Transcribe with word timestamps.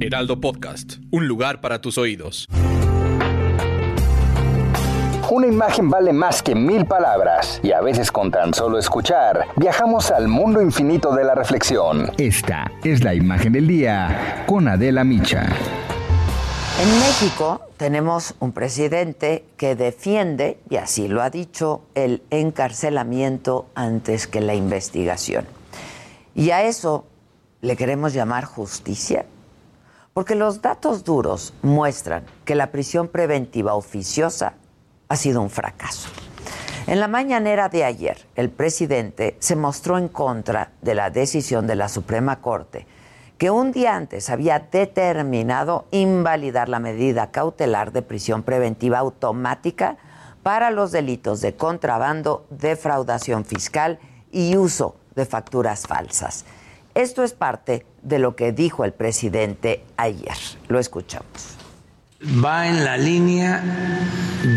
Heraldo 0.00 0.40
Podcast, 0.40 0.94
un 1.10 1.26
lugar 1.26 1.60
para 1.60 1.80
tus 1.80 1.98
oídos. 1.98 2.46
Una 5.30 5.46
imagen 5.46 5.88
vale 5.88 6.12
más 6.12 6.42
que 6.42 6.54
mil 6.54 6.84
palabras 6.86 7.58
y 7.62 7.72
a 7.72 7.80
veces 7.80 8.12
con 8.12 8.30
tan 8.30 8.52
solo 8.52 8.78
escuchar 8.78 9.46
viajamos 9.56 10.10
al 10.10 10.28
mundo 10.28 10.60
infinito 10.60 11.14
de 11.14 11.24
la 11.24 11.34
reflexión. 11.34 12.12
Esta 12.18 12.70
es 12.84 13.02
la 13.02 13.14
imagen 13.14 13.54
del 13.54 13.66
día 13.66 14.44
con 14.46 14.68
Adela 14.68 15.04
Micha. 15.04 15.46
En 16.80 16.98
México 17.00 17.60
tenemos 17.76 18.34
un 18.40 18.52
presidente 18.52 19.44
que 19.56 19.74
defiende, 19.74 20.58
y 20.68 20.76
así 20.76 21.08
lo 21.08 21.22
ha 21.22 21.30
dicho, 21.30 21.82
el 21.94 22.22
encarcelamiento 22.30 23.66
antes 23.74 24.26
que 24.26 24.40
la 24.40 24.54
investigación. 24.54 25.44
Y 26.34 26.50
a 26.50 26.62
eso 26.64 27.04
le 27.62 27.76
queremos 27.76 28.12
llamar 28.12 28.44
justicia, 28.44 29.24
porque 30.12 30.34
los 30.34 30.60
datos 30.60 31.04
duros 31.04 31.54
muestran 31.62 32.24
que 32.44 32.56
la 32.56 32.72
prisión 32.72 33.06
preventiva 33.06 33.74
oficiosa 33.74 34.54
ha 35.08 35.16
sido 35.16 35.40
un 35.40 35.48
fracaso. 35.48 36.08
En 36.88 36.98
la 36.98 37.06
mañanera 37.06 37.68
de 37.68 37.84
ayer, 37.84 38.26
el 38.34 38.50
presidente 38.50 39.36
se 39.38 39.54
mostró 39.54 39.96
en 39.96 40.08
contra 40.08 40.72
de 40.82 40.96
la 40.96 41.10
decisión 41.10 41.68
de 41.68 41.76
la 41.76 41.88
Suprema 41.88 42.40
Corte 42.40 42.84
que 43.38 43.50
un 43.50 43.70
día 43.70 43.94
antes 43.94 44.28
había 44.28 44.58
determinado 44.58 45.86
invalidar 45.92 46.68
la 46.68 46.80
medida 46.80 47.30
cautelar 47.30 47.92
de 47.92 48.02
prisión 48.02 48.42
preventiva 48.42 48.98
automática 48.98 49.96
para 50.42 50.72
los 50.72 50.90
delitos 50.90 51.40
de 51.40 51.54
contrabando, 51.54 52.44
defraudación 52.50 53.44
fiscal 53.44 54.00
y 54.32 54.56
uso 54.56 54.96
de 55.14 55.26
facturas 55.26 55.86
falsas. 55.86 56.44
Esto 56.94 57.22
es 57.22 57.32
parte 57.32 57.86
de 58.02 58.18
lo 58.18 58.36
que 58.36 58.52
dijo 58.52 58.84
el 58.84 58.92
presidente 58.92 59.82
ayer. 59.96 60.36
Lo 60.68 60.78
escuchamos. 60.78 61.56
Va 62.44 62.68
en 62.68 62.84
la 62.84 62.98
línea 62.98 63.62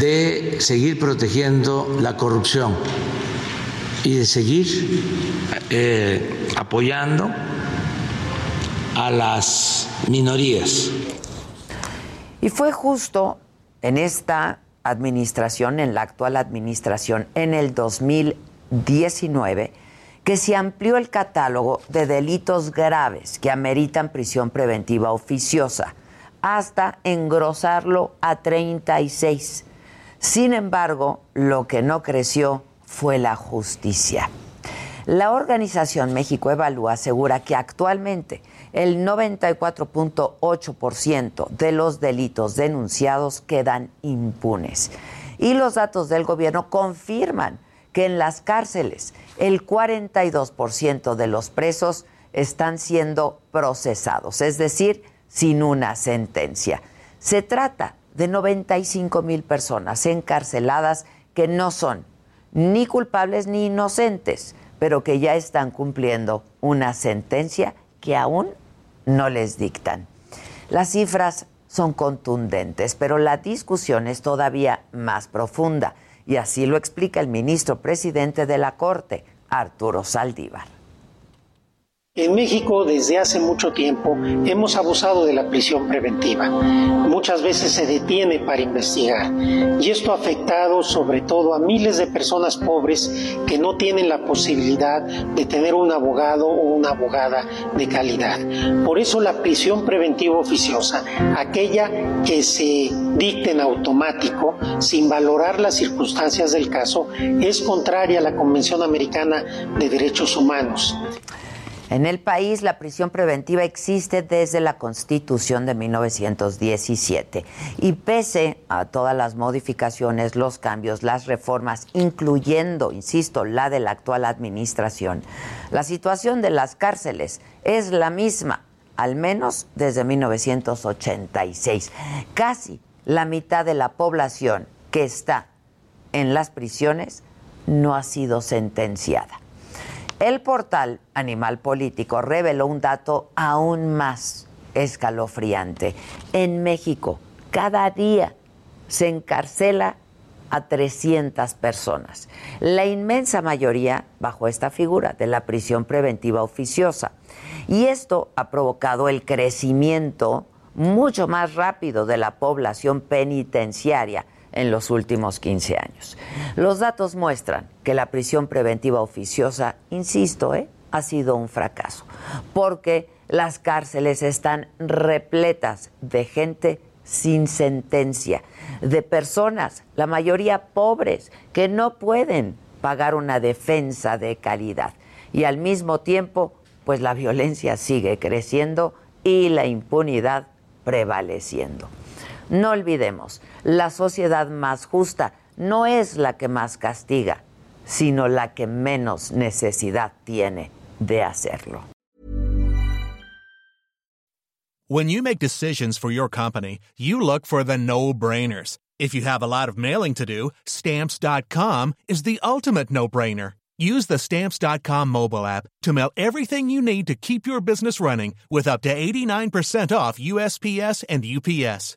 de 0.00 0.56
seguir 0.60 0.98
protegiendo 0.98 1.98
la 2.00 2.16
corrupción 2.16 2.74
y 4.02 4.16
de 4.16 4.24
seguir 4.26 4.66
eh, 5.70 6.48
apoyando 6.56 7.30
a 8.96 9.10
las 9.10 9.88
minorías. 10.08 10.90
Y 12.40 12.48
fue 12.48 12.72
justo 12.72 13.38
en 13.82 13.98
esta 13.98 14.60
administración, 14.82 15.78
en 15.80 15.94
la 15.94 16.02
actual 16.02 16.36
administración, 16.36 17.26
en 17.34 17.54
el 17.54 17.74
2019, 17.74 19.72
que 20.24 20.36
se 20.36 20.56
amplió 20.56 20.96
el 20.96 21.10
catálogo 21.10 21.80
de 21.88 22.06
delitos 22.06 22.70
graves 22.70 23.38
que 23.38 23.50
ameritan 23.50 24.10
prisión 24.10 24.50
preventiva 24.50 25.12
oficiosa, 25.12 25.94
hasta 26.42 26.98
engrosarlo 27.04 28.14
a 28.20 28.42
36. 28.42 29.64
Sin 30.18 30.54
embargo, 30.54 31.20
lo 31.34 31.66
que 31.66 31.82
no 31.82 32.02
creció 32.02 32.62
fue 32.84 33.18
la 33.18 33.36
justicia. 33.36 34.30
La 35.06 35.32
organización 35.32 36.12
México 36.14 36.52
Evalúa 36.52 36.92
asegura 36.92 37.40
que 37.40 37.56
actualmente 37.56 38.40
el 38.72 39.04
94.8% 39.04 41.48
de 41.48 41.72
los 41.72 41.98
delitos 41.98 42.54
denunciados 42.54 43.40
quedan 43.40 43.90
impunes. 44.02 44.92
Y 45.38 45.54
los 45.54 45.74
datos 45.74 46.08
del 46.08 46.22
gobierno 46.22 46.70
confirman 46.70 47.58
que 47.92 48.06
en 48.06 48.18
las 48.18 48.40
cárceles 48.40 49.14
el 49.38 49.66
42% 49.66 51.14
de 51.14 51.26
los 51.26 51.50
presos 51.50 52.06
están 52.32 52.78
siendo 52.78 53.40
procesados, 53.50 54.40
es 54.40 54.58
decir, 54.58 55.02
sin 55.28 55.62
una 55.62 55.96
sentencia. 55.96 56.82
Se 57.18 57.42
trata 57.42 57.94
de 58.14 58.28
95 58.28 59.22
mil 59.22 59.42
personas 59.42 60.04
encarceladas 60.06 61.06
que 61.34 61.48
no 61.48 61.70
son 61.70 62.04
ni 62.52 62.86
culpables 62.86 63.46
ni 63.46 63.66
inocentes, 63.66 64.54
pero 64.78 65.04
que 65.04 65.20
ya 65.20 65.34
están 65.34 65.70
cumpliendo 65.70 66.44
una 66.60 66.92
sentencia 66.92 67.74
que 68.00 68.16
aún 68.16 68.50
no 69.06 69.30
les 69.30 69.56
dictan. 69.56 70.06
Las 70.68 70.90
cifras 70.90 71.46
son 71.68 71.92
contundentes, 71.92 72.94
pero 72.94 73.16
la 73.18 73.38
discusión 73.38 74.06
es 74.06 74.20
todavía 74.20 74.82
más 74.92 75.28
profunda 75.28 75.94
y 76.26 76.36
así 76.36 76.66
lo 76.66 76.76
explica 76.76 77.20
el 77.20 77.28
ministro 77.28 77.80
presidente 77.80 78.46
de 78.46 78.58
la 78.58 78.76
Corte, 78.76 79.24
Arturo 79.48 80.04
Saldívar. 80.04 80.81
En 82.14 82.34
México 82.34 82.84
desde 82.84 83.16
hace 83.16 83.40
mucho 83.40 83.72
tiempo 83.72 84.14
hemos 84.44 84.76
abusado 84.76 85.24
de 85.24 85.32
la 85.32 85.48
prisión 85.48 85.88
preventiva. 85.88 86.50
Muchas 86.50 87.40
veces 87.40 87.72
se 87.72 87.86
detiene 87.86 88.38
para 88.38 88.60
investigar 88.60 89.32
y 89.80 89.88
esto 89.88 90.12
ha 90.12 90.16
afectado 90.16 90.82
sobre 90.82 91.22
todo 91.22 91.54
a 91.54 91.58
miles 91.58 91.96
de 91.96 92.08
personas 92.08 92.58
pobres 92.58 93.34
que 93.46 93.56
no 93.56 93.78
tienen 93.78 94.10
la 94.10 94.26
posibilidad 94.26 95.00
de 95.00 95.46
tener 95.46 95.72
un 95.72 95.90
abogado 95.90 96.48
o 96.48 96.74
una 96.74 96.90
abogada 96.90 97.46
de 97.78 97.88
calidad. 97.88 98.38
Por 98.84 98.98
eso 98.98 99.18
la 99.18 99.40
prisión 99.42 99.86
preventiva 99.86 100.36
oficiosa, 100.36 101.06
aquella 101.38 102.22
que 102.26 102.42
se 102.42 102.90
dicta 103.16 103.52
en 103.52 103.60
automático 103.62 104.58
sin 104.80 105.08
valorar 105.08 105.60
las 105.60 105.76
circunstancias 105.76 106.52
del 106.52 106.68
caso, 106.68 107.08
es 107.18 107.62
contraria 107.62 108.18
a 108.18 108.22
la 108.22 108.36
Convención 108.36 108.82
Americana 108.82 109.70
de 109.78 109.88
Derechos 109.88 110.36
Humanos. 110.36 110.94
En 111.92 112.06
el 112.06 112.20
país 112.20 112.62
la 112.62 112.78
prisión 112.78 113.10
preventiva 113.10 113.64
existe 113.64 114.22
desde 114.22 114.60
la 114.60 114.78
Constitución 114.78 115.66
de 115.66 115.74
1917 115.74 117.44
y 117.76 117.92
pese 117.92 118.56
a 118.70 118.86
todas 118.86 119.14
las 119.14 119.34
modificaciones, 119.34 120.34
los 120.34 120.58
cambios, 120.58 121.02
las 121.02 121.26
reformas, 121.26 121.88
incluyendo, 121.92 122.92
insisto, 122.92 123.44
la 123.44 123.68
de 123.68 123.78
la 123.78 123.90
actual 123.90 124.24
administración, 124.24 125.22
la 125.70 125.82
situación 125.82 126.40
de 126.40 126.48
las 126.48 126.76
cárceles 126.76 127.42
es 127.62 127.90
la 127.90 128.08
misma, 128.08 128.64
al 128.96 129.14
menos 129.14 129.66
desde 129.74 130.02
1986. 130.02 131.92
Casi 132.32 132.80
la 133.04 133.26
mitad 133.26 133.66
de 133.66 133.74
la 133.74 133.90
población 133.90 134.66
que 134.90 135.04
está 135.04 135.48
en 136.14 136.32
las 136.32 136.48
prisiones 136.48 137.22
no 137.66 137.94
ha 137.94 138.02
sido 138.02 138.40
sentenciada. 138.40 139.41
El 140.22 140.40
portal 140.40 141.00
Animal 141.14 141.58
Político 141.58 142.22
reveló 142.22 142.66
un 142.66 142.80
dato 142.80 143.32
aún 143.34 143.94
más 143.94 144.46
escalofriante. 144.72 145.96
En 146.32 146.62
México, 146.62 147.18
cada 147.50 147.90
día 147.90 148.32
se 148.86 149.08
encarcela 149.08 149.96
a 150.48 150.68
300 150.68 151.54
personas, 151.54 152.28
la 152.60 152.86
inmensa 152.86 153.42
mayoría 153.42 154.04
bajo 154.20 154.46
esta 154.46 154.70
figura 154.70 155.16
de 155.18 155.26
la 155.26 155.40
prisión 155.40 155.84
preventiva 155.84 156.44
oficiosa. 156.44 157.10
Y 157.66 157.86
esto 157.86 158.30
ha 158.36 158.48
provocado 158.48 159.08
el 159.08 159.24
crecimiento 159.24 160.46
mucho 160.76 161.26
más 161.26 161.56
rápido 161.56 162.06
de 162.06 162.18
la 162.18 162.36
población 162.36 163.00
penitenciaria 163.00 164.24
en 164.52 164.70
los 164.70 164.90
últimos 164.90 165.40
15 165.40 165.76
años. 165.78 166.18
Los 166.56 166.78
datos 166.78 167.14
muestran 167.14 167.68
que 167.82 167.94
la 167.94 168.06
prisión 168.06 168.46
preventiva 168.46 169.00
oficiosa, 169.00 169.76
insisto, 169.90 170.54
¿eh? 170.54 170.68
ha 170.90 171.02
sido 171.02 171.36
un 171.36 171.48
fracaso, 171.48 172.04
porque 172.52 173.08
las 173.28 173.58
cárceles 173.58 174.22
están 174.22 174.68
repletas 174.78 175.90
de 176.00 176.24
gente 176.24 176.80
sin 177.02 177.48
sentencia, 177.48 178.42
de 178.80 179.02
personas, 179.02 179.84
la 179.96 180.06
mayoría 180.06 180.66
pobres, 180.66 181.32
que 181.52 181.68
no 181.68 181.98
pueden 181.98 182.56
pagar 182.80 183.14
una 183.14 183.40
defensa 183.40 184.18
de 184.18 184.36
calidad. 184.36 184.92
Y 185.32 185.44
al 185.44 185.56
mismo 185.56 186.00
tiempo, 186.00 186.52
pues 186.84 187.00
la 187.00 187.14
violencia 187.14 187.76
sigue 187.76 188.18
creciendo 188.18 188.94
y 189.24 189.48
la 189.48 189.66
impunidad 189.66 190.48
prevaleciendo. 190.84 191.88
No 192.48 192.70
olvidemos, 192.70 193.40
la 193.64 193.90
sociedad 193.90 194.48
más 194.48 194.86
justa 194.86 195.32
no 195.56 195.86
es 195.86 196.16
la 196.16 196.36
que 196.36 196.48
más 196.48 196.76
castiga, 196.76 197.42
sino 197.84 198.28
la 198.28 198.54
que 198.54 198.66
menos 198.66 199.32
necesidad 199.32 200.12
tiene 200.24 200.70
de 200.98 201.22
hacerlo. 201.22 201.84
When 204.88 205.08
you 205.08 205.22
make 205.22 205.38
decisions 205.38 205.96
for 205.96 206.10
your 206.10 206.28
company, 206.28 206.78
you 206.98 207.18
look 207.18 207.46
for 207.46 207.64
the 207.64 207.78
no 207.78 208.12
brainers. 208.12 208.76
If 208.98 209.14
you 209.14 209.22
have 209.22 209.42
a 209.42 209.46
lot 209.46 209.70
of 209.70 209.78
mailing 209.78 210.12
to 210.14 210.26
do, 210.26 210.50
stamps.com 210.66 211.94
is 212.08 212.24
the 212.24 212.38
ultimate 212.42 212.90
no 212.90 213.08
brainer. 213.08 213.54
Use 213.78 214.06
the 214.06 214.18
stamps.com 214.18 215.08
mobile 215.08 215.46
app 215.46 215.66
to 215.82 215.94
mail 215.94 216.10
everything 216.16 216.68
you 216.68 216.82
need 216.82 217.06
to 217.06 217.14
keep 217.14 217.46
your 217.46 217.62
business 217.62 218.00
running 218.00 218.34
with 218.50 218.68
up 218.68 218.82
to 218.82 218.94
89% 218.94 219.96
off 219.96 220.18
USPS 220.18 221.04
and 221.08 221.24
UPS. 221.24 221.96